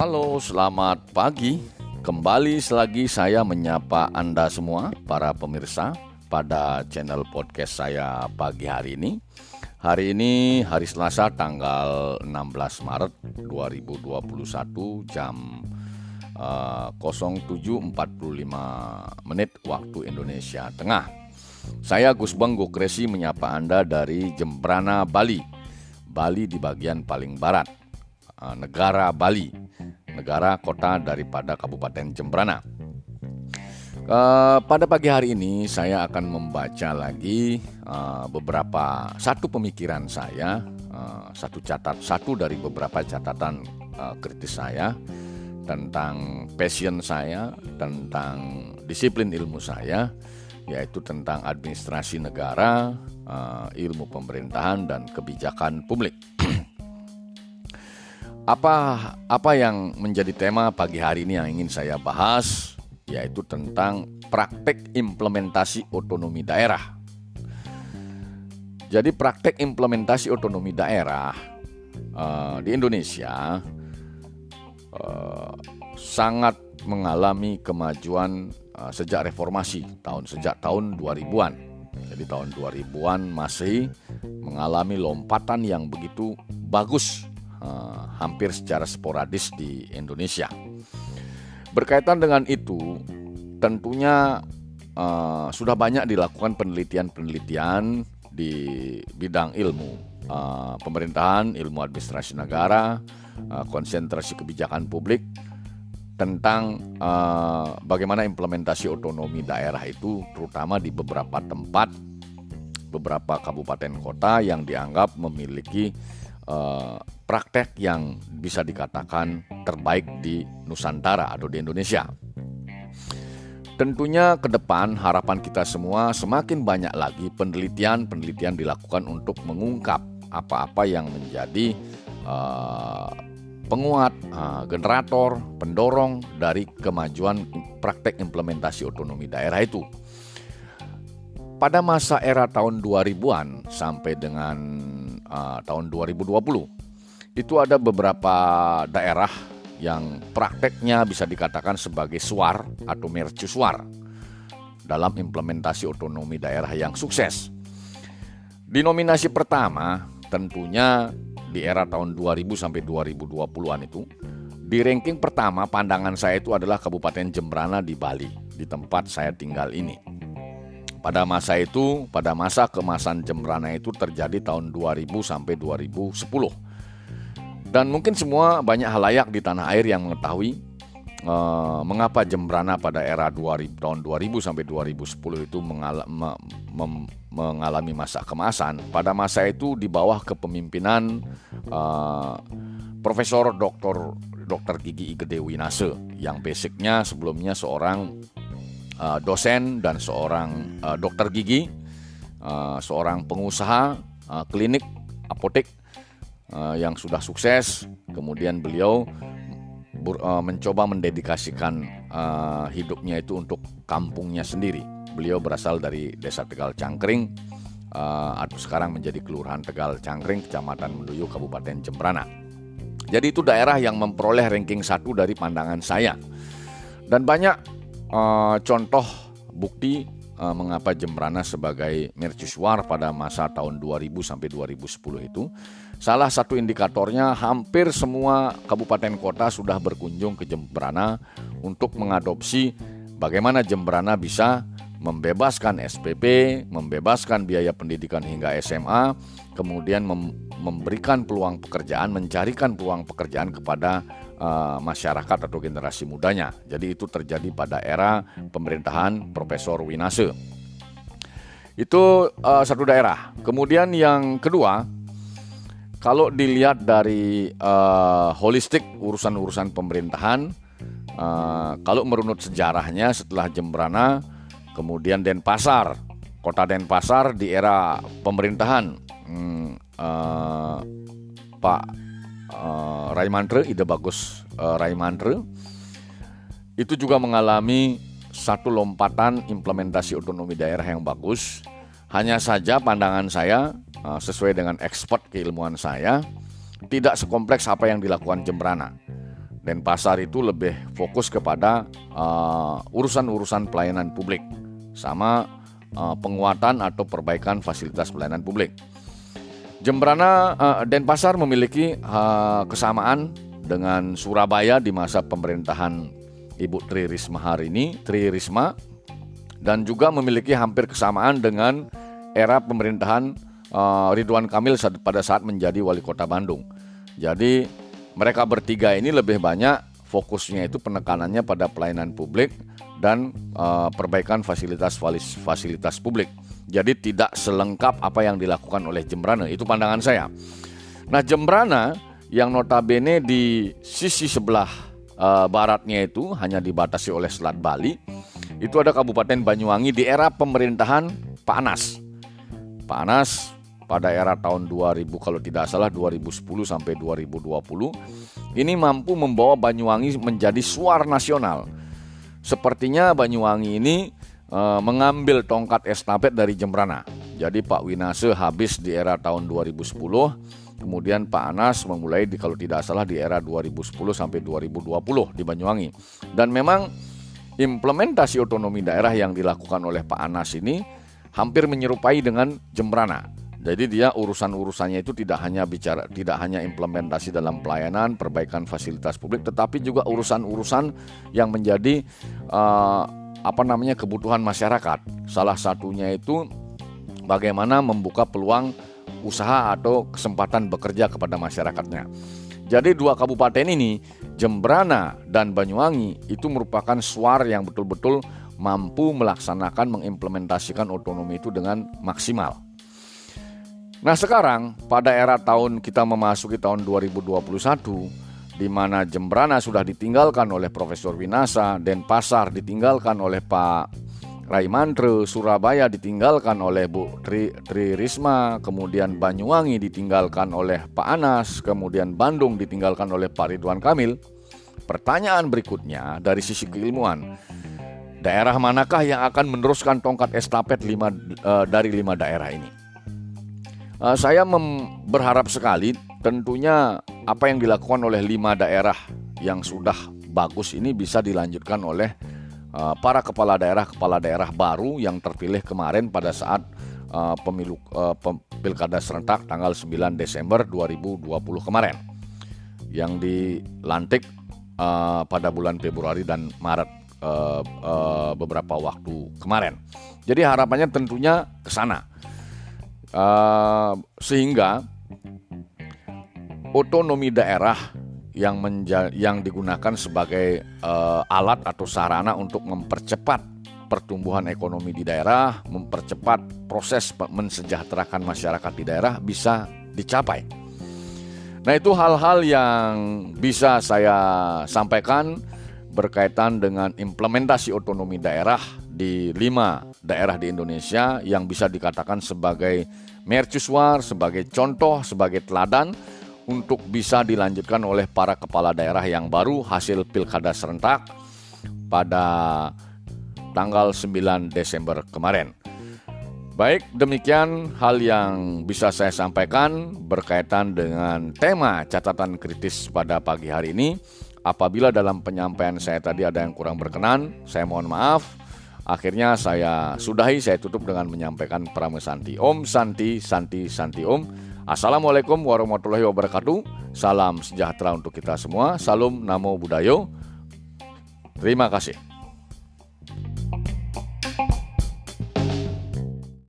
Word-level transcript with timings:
Halo, 0.00 0.40
selamat 0.40 1.12
pagi. 1.12 1.60
Kembali 2.00 2.56
selagi 2.56 3.04
saya 3.04 3.44
menyapa 3.44 4.08
Anda 4.16 4.48
semua, 4.48 4.88
para 5.04 5.36
pemirsa, 5.36 5.92
pada 6.32 6.80
channel 6.88 7.20
podcast 7.28 7.84
saya 7.84 8.24
pagi 8.32 8.64
hari 8.64 8.96
ini. 8.96 9.20
Hari 9.76 10.16
ini 10.16 10.64
hari 10.64 10.88
Selasa 10.88 11.28
tanggal 11.28 12.16
16 12.24 12.32
Maret 12.80 13.12
2021 13.44 15.04
jam 15.04 15.68
uh, 16.32 16.88
07.45 16.96 17.92
menit 19.28 19.50
waktu 19.68 19.98
Indonesia 20.08 20.72
Tengah. 20.80 21.12
Saya 21.84 22.16
Gus 22.16 22.32
Bang 22.32 22.56
Gokresi 22.56 23.04
menyapa 23.04 23.52
Anda 23.52 23.84
dari 23.84 24.32
Jembrana, 24.32 25.04
Bali. 25.04 25.44
Bali 26.08 26.48
di 26.48 26.56
bagian 26.56 27.04
paling 27.04 27.36
barat, 27.36 27.79
negara 28.56 29.12
Bali, 29.12 29.52
negara 30.12 30.56
kota 30.60 30.96
daripada 31.00 31.56
Kabupaten 31.56 32.12
Jembrana. 32.16 32.60
Uh, 34.10 34.58
pada 34.66 34.90
pagi 34.90 35.06
hari 35.06 35.38
ini 35.38 35.70
saya 35.70 36.02
akan 36.02 36.24
membaca 36.34 36.90
lagi 36.90 37.62
uh, 37.86 38.26
beberapa 38.26 39.06
satu 39.14 39.46
pemikiran 39.46 40.10
saya, 40.10 40.66
uh, 40.90 41.30
satu 41.30 41.62
catat 41.62 42.02
satu 42.02 42.34
dari 42.34 42.58
beberapa 42.58 43.06
catatan 43.06 43.62
uh, 43.94 44.18
kritis 44.18 44.58
saya 44.58 44.96
tentang 45.62 46.48
passion 46.58 46.98
saya, 46.98 47.54
tentang 47.78 48.66
disiplin 48.90 49.30
ilmu 49.30 49.62
saya, 49.62 50.10
yaitu 50.66 50.98
tentang 50.98 51.46
administrasi 51.46 52.18
negara, 52.18 52.90
ilmu 53.78 54.10
pemerintahan 54.10 54.90
dan 54.90 55.06
kebijakan 55.14 55.86
publik. 55.86 56.18
Apa 58.50 58.74
apa 59.30 59.50
yang 59.54 59.94
menjadi 59.94 60.34
tema 60.34 60.74
pagi 60.74 60.98
hari 60.98 61.22
ini 61.22 61.38
yang 61.38 61.46
ingin 61.46 61.70
saya 61.70 61.94
bahas? 61.94 62.74
yaitu 63.10 63.42
tentang 63.42 64.06
praktek 64.30 64.94
implementasi 64.94 65.90
otonomi 65.90 66.46
daerah. 66.46 66.94
Jadi 68.86 69.10
praktek 69.10 69.58
implementasi 69.58 70.30
otonomi 70.30 70.70
daerah 70.70 71.34
uh, 72.14 72.62
di 72.62 72.70
Indonesia 72.70 73.58
uh, 74.94 75.54
sangat 75.98 76.54
mengalami 76.86 77.58
kemajuan 77.62 78.50
uh, 78.78 78.94
sejak 78.94 79.30
reformasi 79.34 79.82
tahun 80.06 80.30
sejak 80.30 80.62
tahun 80.62 80.94
2000-an. 80.94 81.54
Jadi 82.14 82.24
tahun 82.30 82.54
2000-an 82.54 83.20
masih 83.34 83.90
mengalami 84.22 84.94
lompatan 84.94 85.66
yang 85.66 85.90
begitu 85.90 86.38
bagus 86.70 87.29
uh, 87.60 88.10
hampir 88.18 88.50
secara 88.50 88.84
sporadis 88.84 89.52
di 89.54 89.88
Indonesia. 89.94 90.48
Berkaitan 91.70 92.18
dengan 92.18 92.42
itu, 92.50 92.98
tentunya 93.62 94.42
uh, 94.98 95.48
sudah 95.54 95.78
banyak 95.78 96.08
dilakukan 96.10 96.58
penelitian-penelitian 96.58 98.02
di 98.30 98.52
bidang 99.14 99.54
ilmu 99.54 99.90
uh, 100.26 100.74
pemerintahan, 100.82 101.54
ilmu 101.54 101.78
administrasi 101.84 102.34
negara, 102.34 102.98
uh, 103.50 103.64
konsentrasi 103.70 104.34
kebijakan 104.34 104.90
publik 104.90 105.22
tentang 106.18 106.76
uh, 107.00 107.80
bagaimana 107.80 108.28
implementasi 108.28 108.92
otonomi 108.92 109.40
daerah 109.40 109.80
itu, 109.88 110.20
terutama 110.36 110.76
di 110.76 110.92
beberapa 110.92 111.40
tempat, 111.40 111.88
beberapa 112.92 113.40
kabupaten 113.40 113.96
kota 114.02 114.44
yang 114.44 114.66
dianggap 114.66 115.16
memiliki 115.16 115.88
uh, 116.50 116.98
praktek 117.30 117.78
yang 117.78 118.18
bisa 118.42 118.66
dikatakan 118.66 119.46
terbaik 119.62 120.02
di 120.18 120.42
Nusantara 120.66 121.30
atau 121.30 121.46
di 121.46 121.62
Indonesia. 121.62 122.10
Tentunya 123.78 124.36
ke 124.36 124.50
depan 124.50 124.92
harapan 124.98 125.40
kita 125.40 125.64
semua 125.64 126.12
semakin 126.12 126.68
banyak 126.68 126.92
lagi 126.92 127.32
penelitian-penelitian 127.32 128.60
dilakukan 128.60 129.08
untuk 129.08 129.40
mengungkap 129.48 130.04
apa-apa 130.28 130.84
yang 130.84 131.08
menjadi 131.08 131.72
uh, 132.28 133.08
penguat, 133.72 134.12
uh, 134.34 134.68
generator, 134.68 135.40
pendorong 135.56 136.20
dari 136.36 136.68
kemajuan 136.68 137.48
praktek 137.80 138.20
implementasi 138.20 138.84
otonomi 138.84 139.30
daerah 139.30 139.64
itu. 139.64 139.80
Pada 141.56 141.80
masa 141.80 142.20
era 142.20 142.48
tahun 142.48 142.84
2000-an 142.84 143.68
sampai 143.68 144.12
dengan 144.16 144.56
uh, 145.30 145.62
tahun 145.62 145.88
2020 145.88 147.38
itu 147.38 147.54
ada 147.62 147.78
beberapa 147.78 148.34
daerah 148.90 149.30
yang 149.80 150.20
prakteknya 150.36 151.08
bisa 151.08 151.24
dikatakan 151.24 151.78
sebagai 151.78 152.20
suar 152.20 152.66
atau 152.84 153.08
mercusuar 153.08 153.80
dalam 154.84 155.14
implementasi 155.16 155.88
otonomi 155.88 156.36
daerah 156.36 156.74
yang 156.74 156.92
sukses. 156.98 157.48
Di 158.66 158.84
nominasi 158.84 159.32
pertama 159.32 160.10
tentunya 160.28 161.08
di 161.50 161.64
era 161.64 161.88
tahun 161.88 162.12
2000 162.14 162.44
sampai 162.54 162.82
2020-an 162.84 163.80
itu 163.88 164.04
di 164.70 164.78
ranking 164.86 165.18
pertama 165.18 165.66
pandangan 165.66 166.14
saya 166.14 166.38
itu 166.38 166.54
adalah 166.54 166.78
Kabupaten 166.78 167.34
Jembrana 167.34 167.82
di 167.82 167.98
Bali, 167.98 168.30
di 168.54 168.62
tempat 168.62 169.10
saya 169.10 169.34
tinggal 169.34 169.74
ini. 169.74 169.98
Pada 171.00 171.24
masa 171.24 171.56
itu, 171.56 172.04
pada 172.12 172.36
masa 172.36 172.68
kemasan 172.68 173.24
Jembrana 173.24 173.72
itu 173.72 173.88
terjadi 173.88 174.40
tahun 174.44 174.68
2000 174.68 175.08
sampai 175.24 175.56
2010 175.56 176.70
dan 177.70 177.86
mungkin 177.86 178.18
semua 178.18 178.60
banyak 178.66 178.90
halayak 178.90 179.30
di 179.30 179.38
tanah 179.38 179.70
air 179.70 179.86
yang 179.86 180.10
mengetahui 180.10 180.58
uh, 181.22 181.86
mengapa 181.86 182.26
Jembrana 182.26 182.74
pada 182.74 182.98
era 182.98 183.30
2000 183.30 183.78
tahun 183.78 184.02
2000 184.02 184.42
sampai 184.42 184.66
2010 184.66 185.46
itu 185.46 185.58
mengala, 185.62 186.02
me, 186.10 186.34
mem, 186.74 187.06
mengalami 187.30 187.94
masa 187.94 188.26
kemasan. 188.26 188.82
Pada 188.90 189.14
masa 189.14 189.46
itu 189.46 189.78
di 189.78 189.86
bawah 189.86 190.18
kepemimpinan 190.18 191.22
uh, 191.70 192.42
Profesor 193.00 193.54
Dr. 193.54 194.18
Dr. 194.50 194.76
Gigi 194.82 195.14
Igede 195.14 195.38
Winase 195.38 195.94
yang 196.18 196.42
basicnya 196.42 197.06
sebelumnya 197.06 197.54
seorang 197.54 198.18
uh, 199.00 199.18
dosen 199.24 199.80
dan 199.80 199.96
seorang 199.96 200.78
uh, 200.84 201.00
dokter 201.00 201.32
gigi, 201.32 201.66
uh, 202.44 202.76
seorang 202.78 203.24
pengusaha 203.24 203.96
uh, 204.28 204.44
klinik 204.52 204.84
apotek 205.32 205.64
uh, 206.52 206.76
yang 206.76 206.92
sudah 206.94 207.18
sukses. 207.18 207.88
Kemudian 208.12 208.60
beliau 208.60 209.08
uh, 210.20 210.42
mencoba 210.44 210.84
mendedikasikan 210.84 211.88
uh, 212.12 212.68
hidupnya 212.68 213.24
itu 213.24 213.40
untuk 213.40 213.64
kampungnya 213.88 214.44
sendiri. 214.44 214.84
Beliau 215.16 215.42
berasal 215.42 215.82
dari 215.82 216.14
Desa 216.14 216.46
Tegal 216.46 216.76
Cangkring 216.76 217.26
uh, 217.96 218.46
sekarang 218.54 218.94
menjadi 218.94 219.18
Kelurahan 219.24 219.64
Tegal 219.64 219.98
Cangkring, 219.98 220.46
Kecamatan 220.46 221.02
Menduyu, 221.02 221.26
Kabupaten 221.26 221.82
Jembrana. 221.82 222.24
Jadi 223.10 223.34
itu 223.34 223.42
daerah 223.42 223.74
yang 223.82 223.98
memperoleh 223.98 224.46
ranking 224.46 224.86
satu 224.86 225.10
dari 225.10 225.34
pandangan 225.34 225.82
saya. 225.82 226.14
Dan 227.10 227.26
banyak 227.26 227.79
uh, 228.10 228.56
contoh 228.62 229.06
bukti 229.50 230.06
uh, 230.38 230.54
mengapa 230.54 230.94
Jembrana 230.94 231.46
sebagai 231.46 232.10
mercusuar 232.18 232.86
pada 232.86 233.10
masa 233.10 233.46
tahun 233.50 233.78
2000 233.78 234.10
sampai 234.22 234.48
2010 234.50 235.30
itu 235.30 235.48
Salah 236.00 236.32
satu 236.32 236.56
indikatornya 236.56 237.36
hampir 237.36 237.92
semua 237.92 238.56
kabupaten 238.64 239.20
kota 239.20 239.52
sudah 239.52 239.76
berkunjung 239.76 240.32
ke 240.32 240.48
Jembrana 240.48 241.20
untuk 241.60 241.92
mengadopsi 242.00 242.72
bagaimana 243.20 243.60
Jembrana 243.60 244.16
bisa 244.16 244.64
membebaskan 244.96 245.76
SPP, 245.76 246.24
membebaskan 246.72 247.44
biaya 247.44 247.76
pendidikan 247.76 248.24
hingga 248.24 248.56
SMA, 248.64 249.12
kemudian 249.52 250.08
mem 250.08 250.32
memberikan 250.60 251.24
peluang 251.24 251.60
pekerjaan, 251.60 252.12
mencarikan 252.16 252.76
peluang 252.76 253.04
pekerjaan 253.04 253.52
kepada 253.52 254.00
uh, 254.40 254.80
masyarakat 254.80 255.38
atau 255.46 255.58
generasi 255.60 256.08
mudanya. 256.08 256.50
Jadi 256.64 256.96
itu 256.96 257.04
terjadi 257.06 257.52
pada 257.52 257.78
era 257.84 258.24
pemerintahan 258.24 259.30
Profesor 259.36 259.84
Winase. 259.84 260.32
Itu 261.76 262.32
uh, 262.32 262.64
satu 262.64 262.82
daerah. 262.88 263.36
Kemudian 263.44 263.92
yang 263.92 264.40
kedua, 264.40 264.84
kalau 266.00 266.32
dilihat 266.32 266.82
dari 266.82 267.52
uh, 267.60 268.32
holistik 268.32 268.82
urusan-urusan 268.98 269.76
pemerintahan, 269.76 270.48
uh, 271.20 271.76
kalau 271.84 272.02
merunut 272.08 272.40
sejarahnya 272.40 273.12
setelah 273.12 273.52
Jembrana, 273.52 274.24
kemudian 274.72 275.20
Denpasar, 275.20 275.96
kota 276.40 276.64
Denpasar 276.64 277.36
di 277.36 277.52
era 277.52 278.00
pemerintahan 278.24 278.96
hmm, 279.28 279.68
uh, 280.00 280.78
Pak 281.60 282.09
uh, 282.60 283.16
Raimantre, 283.16 283.64
ide 283.64 283.88
bagus 283.88 284.44
uh, 284.60 284.76
Raimantre, 284.76 285.40
itu 286.76 286.94
juga 286.94 287.16
mengalami 287.16 287.96
satu 288.30 288.68
lompatan 288.68 289.48
implementasi 289.48 290.14
otonomi 290.14 290.52
daerah 290.54 290.84
yang 290.84 291.00
bagus. 291.00 291.64
Hanya 292.12 292.42
saja 292.42 292.82
pandangan 292.82 293.30
saya 293.30 293.74
Eh, 294.00 294.20
sesuai 294.20 294.56
dengan 294.56 294.80
ekspor 294.80 295.20
keilmuan 295.28 295.76
saya 295.76 296.24
tidak 296.88 297.20
sekompleks 297.20 297.68
apa 297.68 297.92
yang 297.92 298.00
dilakukan 298.00 298.48
Jembrana. 298.48 298.96
Denpasar 299.60 300.16
itu 300.24 300.40
lebih 300.40 300.72
fokus 300.96 301.28
kepada 301.28 301.84
uh, 302.16 302.80
urusan-urusan 302.96 303.68
pelayanan 303.68 304.08
publik 304.16 304.40
sama 304.96 305.44
uh, 305.92 306.16
penguatan 306.16 306.80
atau 306.80 307.04
perbaikan 307.04 307.60
fasilitas 307.60 308.08
pelayanan 308.08 308.40
publik. 308.40 308.72
Jembrana 309.80 310.54
uh, 310.60 310.82
Denpasar 310.84 311.40
memiliki 311.40 311.96
uh, 312.04 312.68
kesamaan 312.68 313.32
dengan 313.64 314.12
Surabaya 314.12 314.76
di 314.76 314.92
masa 314.92 315.24
pemerintahan 315.24 316.12
Ibu 316.60 316.84
Tri 316.84 317.08
Risma 317.08 317.40
hari 317.40 317.72
ini, 317.72 317.96
Tri 318.04 318.28
Risma, 318.28 318.76
dan 319.56 319.88
juga 319.88 320.12
memiliki 320.12 320.52
hampir 320.52 320.84
kesamaan 320.84 321.40
dengan 321.40 321.88
era 322.36 322.60
pemerintahan 322.60 323.32
uh, 323.72 324.12
Ridwan 324.12 324.52
Kamil 324.52 324.76
pada 325.00 325.24
saat 325.24 325.40
menjadi 325.40 325.80
wali 325.80 326.04
kota 326.04 326.28
Bandung. 326.28 326.68
Jadi 327.16 327.64
mereka 328.12 328.44
bertiga 328.44 328.92
ini 328.92 329.08
lebih 329.08 329.40
banyak 329.40 329.80
fokusnya 330.12 330.68
itu 330.68 330.76
penekanannya 330.76 331.40
pada 331.40 331.72
pelayanan 331.72 332.12
publik 332.12 332.52
dan 333.00 333.32
uh, 333.56 333.88
perbaikan 333.88 334.44
fasilitas 334.44 335.00
fasilitas 335.40 335.96
publik. 335.96 336.28
Jadi 336.70 336.94
tidak 337.12 337.34
selengkap 337.34 337.98
apa 337.98 338.22
yang 338.22 338.38
dilakukan 338.38 338.86
oleh 338.86 339.02
Jembrana, 339.02 339.50
itu 339.50 339.66
pandangan 339.66 339.98
saya. 339.98 340.30
Nah, 341.10 341.20
Jembrana 341.26 341.98
yang 342.30 342.54
notabene 342.54 343.18
di 343.18 343.74
sisi 343.82 344.30
sebelah 344.30 344.70
uh, 345.18 345.50
baratnya 345.50 346.06
itu 346.06 346.30
hanya 346.38 346.62
dibatasi 346.62 347.10
oleh 347.10 347.26
Selat 347.26 347.58
Bali, 347.58 347.98
itu 348.62 348.78
ada 348.78 348.94
Kabupaten 348.94 349.42
Banyuwangi 349.42 349.90
di 349.90 350.06
era 350.06 350.30
pemerintahan 350.30 351.10
Pak 351.42 351.56
Anas. 351.58 351.98
Pak 352.86 352.98
Anas 353.02 353.50
pada 353.90 354.14
era 354.14 354.38
tahun 354.38 354.70
2000 354.70 355.10
kalau 355.18 355.42
tidak 355.42 355.66
salah 355.66 355.90
2010 355.90 356.46
sampai 356.62 356.94
2020 356.94 358.54
ini 358.54 358.72
mampu 358.78 359.18
membawa 359.18 359.58
Banyuwangi 359.58 360.14
menjadi 360.22 360.62
suar 360.62 361.10
nasional. 361.10 361.66
Sepertinya 362.38 363.10
Banyuwangi 363.10 363.82
ini 363.82 363.96
e, 364.50 364.60
mengambil 364.82 365.46
tongkat 365.46 365.86
estafet 365.86 366.34
dari 366.34 366.58
Jembrana. 366.58 367.06
Jadi 367.38 367.64
Pak 367.64 367.86
Winase 367.86 368.34
habis 368.36 368.76
di 368.76 368.92
era 368.92 369.16
tahun 369.16 369.48
2010, 369.48 369.96
kemudian 370.76 371.24
Pak 371.24 371.44
Anas 371.56 371.86
memulai 371.88 372.28
di 372.28 372.36
kalau 372.36 372.58
tidak 372.58 372.84
salah 372.84 373.08
di 373.08 373.16
era 373.16 373.40
2010 373.40 373.96
sampai 374.12 374.44
2020 374.44 375.32
di 375.32 375.42
Banyuwangi. 375.46 375.88
Dan 376.36 376.52
memang 376.52 376.90
implementasi 377.56 378.40
otonomi 378.40 378.84
daerah 378.84 379.14
yang 379.16 379.32
dilakukan 379.32 379.80
oleh 379.80 380.04
Pak 380.04 380.20
Anas 380.20 380.52
ini 380.52 380.84
hampir 381.32 381.64
menyerupai 381.70 382.20
dengan 382.20 382.52
Jembrana. 382.74 383.40
Jadi 383.60 383.92
dia 383.92 384.08
urusan-urusannya 384.16 385.04
itu 385.04 385.12
tidak 385.12 385.44
hanya 385.44 385.68
bicara 385.68 386.08
tidak 386.08 386.40
hanya 386.40 386.64
implementasi 386.64 387.28
dalam 387.28 387.60
pelayanan, 387.60 388.16
perbaikan 388.16 388.64
fasilitas 388.64 389.20
publik 389.20 389.44
tetapi 389.44 389.84
juga 389.84 390.00
urusan-urusan 390.08 390.96
yang 391.36 391.52
menjadi 391.52 392.00
uh, 392.48 393.19
apa 393.40 393.62
namanya 393.64 393.96
kebutuhan 393.96 394.40
masyarakat. 394.44 395.00
Salah 395.28 395.56
satunya 395.56 396.12
itu 396.12 396.48
bagaimana 397.24 397.80
membuka 397.80 398.28
peluang 398.28 398.72
usaha 399.24 399.72
atau 399.76 400.08
kesempatan 400.08 400.72
bekerja 400.72 401.08
kepada 401.08 401.36
masyarakatnya. 401.36 402.08
Jadi 402.70 402.94
dua 402.94 403.18
kabupaten 403.18 403.66
ini, 403.66 403.98
Jembrana 404.38 405.18
dan 405.26 405.50
Banyuwangi 405.50 406.30
itu 406.30 406.46
merupakan 406.46 406.94
suar 407.02 407.42
yang 407.42 407.66
betul-betul 407.66 408.22
mampu 408.60 409.10
melaksanakan 409.10 409.98
mengimplementasikan 409.98 410.86
otonomi 410.92 411.42
itu 411.42 411.50
dengan 411.50 411.90
maksimal. 411.98 412.62
Nah 414.00 414.16
sekarang 414.16 414.78
pada 414.88 415.12
era 415.12 415.36
tahun 415.36 415.82
kita 415.82 416.06
memasuki 416.06 416.56
tahun 416.56 416.86
2021 416.86 418.29
di 418.60 418.68
mana 418.68 419.08
Jembrana 419.08 419.56
sudah 419.56 419.80
ditinggalkan 419.80 420.44
oleh 420.52 420.68
Profesor 420.68 421.16
Winasa, 421.16 421.80
Denpasar 421.80 422.52
ditinggalkan 422.52 423.16
oleh 423.16 423.40
Pak 423.40 424.12
Rai 424.52 424.68
Mantre, 424.68 425.24
Surabaya 425.24 425.88
ditinggalkan 425.88 426.60
oleh 426.60 426.84
Bu 426.84 427.24
Tri, 427.24 427.48
Tri 427.64 427.96
Risma, 427.96 428.60
kemudian 428.60 429.16
Banyuwangi 429.16 429.80
ditinggalkan 429.80 430.52
oleh 430.52 430.84
Pak 430.92 431.06
Anas, 431.08 431.64
kemudian 431.64 432.12
Bandung 432.12 432.60
ditinggalkan 432.60 433.08
oleh 433.08 433.32
Pak 433.32 433.56
Ridwan 433.56 433.80
Kamil. 433.80 434.20
Pertanyaan 434.84 435.48
berikutnya 435.48 436.18
dari 436.18 436.42
sisi 436.42 436.66
keilmuan, 436.66 437.38
daerah 438.20 438.58
manakah 438.58 439.06
yang 439.06 439.22
akan 439.30 439.54
meneruskan 439.54 440.02
tongkat 440.02 440.34
estafet 440.34 440.82
lima, 440.82 441.14
uh, 441.46 441.62
dari 441.64 441.94
lima 441.94 442.18
daerah 442.18 442.50
ini? 442.50 442.79
Uh, 444.00 444.16
saya 444.16 444.48
berharap 445.04 445.52
sekali 445.52 445.92
tentunya 446.24 446.96
apa 447.28 447.52
yang 447.52 447.60
dilakukan 447.60 448.00
oleh 448.00 448.24
lima 448.24 448.56
daerah 448.56 448.96
yang 449.44 449.60
sudah 449.60 449.92
bagus 450.32 450.72
ini 450.72 450.96
bisa 450.96 451.20
dilanjutkan 451.20 451.84
oleh 451.84 452.16
uh, 452.72 452.96
para 452.96 453.20
kepala 453.20 453.60
daerah 453.60 453.84
kepala 453.84 454.16
daerah 454.16 454.48
baru 454.48 454.96
yang 454.96 455.20
terpilih 455.20 455.60
kemarin 455.60 456.08
pada 456.08 456.32
saat 456.32 456.64
uh, 457.12 457.36
pemilu 457.44 457.76
uh, 457.92 458.16
pilkada 458.64 459.04
serentak 459.04 459.44
tanggal 459.44 459.76
9 459.76 460.16
Desember 460.16 460.64
2020 460.64 461.28
kemarin 461.60 461.96
yang 462.88 463.20
dilantik 463.20 464.24
uh, 464.80 465.28
pada 465.28 465.52
bulan 465.52 465.76
Februari 465.76 466.24
dan 466.24 466.48
Maret 466.56 466.88
uh, 467.20 467.60
uh, 467.84 468.32
beberapa 468.32 468.80
waktu 468.80 469.28
kemarin. 469.36 469.76
Jadi 470.24 470.40
harapannya 470.40 470.88
tentunya 470.88 471.44
ke 471.60 471.68
sana 471.68 472.08
Uh, 473.10 473.98
sehingga 474.22 474.86
otonomi 476.70 477.34
daerah 477.34 477.74
yang 478.30 478.62
menja 478.62 479.10
yang 479.10 479.42
digunakan 479.42 479.98
sebagai 479.98 480.62
uh, 480.86 481.26
alat 481.26 481.58
atau 481.66 481.84
sarana 481.90 482.38
untuk 482.38 482.62
mempercepat 482.62 483.42
pertumbuhan 483.90 484.46
ekonomi 484.46 484.94
di 484.94 485.02
daerah, 485.02 485.66
mempercepat 485.66 486.70
proses 486.70 487.10
mensejahterakan 487.18 488.22
masyarakat 488.22 488.72
di 488.78 488.84
daerah 488.86 489.18
bisa 489.18 489.66
dicapai. 489.90 490.46
Nah, 491.66 491.74
itu 491.74 491.90
hal-hal 491.92 492.38
yang 492.46 492.94
bisa 493.34 493.82
saya 493.82 494.16
sampaikan 494.70 495.36
berkaitan 495.90 496.62
dengan 496.62 496.94
implementasi 496.94 497.74
otonomi 497.74 498.16
daerah 498.16 498.62
di 498.86 499.34
lima 499.34 499.82
daerah 500.00 500.40
di 500.40 500.48
Indonesia 500.48 501.20
yang 501.20 501.44
bisa 501.44 501.68
dikatakan 501.68 502.24
sebagai 502.24 502.88
mercusuar, 503.28 504.00
sebagai 504.00 504.48
contoh, 504.48 505.04
sebagai 505.04 505.44
teladan 505.44 505.92
untuk 506.48 506.80
bisa 506.88 507.22
dilanjutkan 507.22 507.84
oleh 507.84 508.08
para 508.08 508.34
kepala 508.34 508.72
daerah 508.72 509.04
yang 509.04 509.28
baru 509.28 509.60
hasil 509.62 510.08
pilkada 510.08 510.50
serentak 510.56 511.06
pada 511.86 512.24
tanggal 513.52 513.92
9 513.92 514.50
Desember 514.50 515.04
kemarin. 515.12 515.52
Baik, 516.56 516.84
demikian 516.92 517.72
hal 517.80 517.96
yang 518.04 518.64
bisa 518.68 518.92
saya 518.92 519.08
sampaikan 519.08 519.96
berkaitan 519.96 520.76
dengan 520.76 521.32
tema 521.32 521.88
catatan 521.88 522.36
kritis 522.36 522.90
pada 522.92 523.16
pagi 523.16 523.48
hari 523.48 523.72
ini. 523.72 523.96
Apabila 524.44 524.92
dalam 524.92 525.20
penyampaian 525.24 525.76
saya 525.80 526.00
tadi 526.00 526.24
ada 526.24 526.44
yang 526.44 526.52
kurang 526.52 526.76
berkenan, 526.76 527.44
saya 527.48 527.64
mohon 527.64 527.88
maaf. 527.88 528.39
Akhirnya 528.90 529.38
saya 529.38 529.94
sudahi, 529.94 530.42
saya 530.42 530.58
tutup 530.58 530.82
dengan 530.82 531.06
menyampaikan 531.06 531.62
pramesanti. 531.70 532.34
Om 532.34 532.66
Santi, 532.66 533.22
Santi, 533.22 533.70
Santi 533.70 534.02
Om. 534.02 534.26
Assalamualaikum 534.66 535.38
warahmatullahi 535.46 536.02
wabarakatuh. 536.10 536.90
Salam 536.90 537.38
sejahtera 537.38 537.94
untuk 537.94 538.10
kita 538.10 538.34
semua. 538.34 538.82
Salam 538.82 539.22
Namo 539.22 539.54
Buddhayo. 539.54 540.10
Terima 541.38 541.70
kasih. 541.70 542.09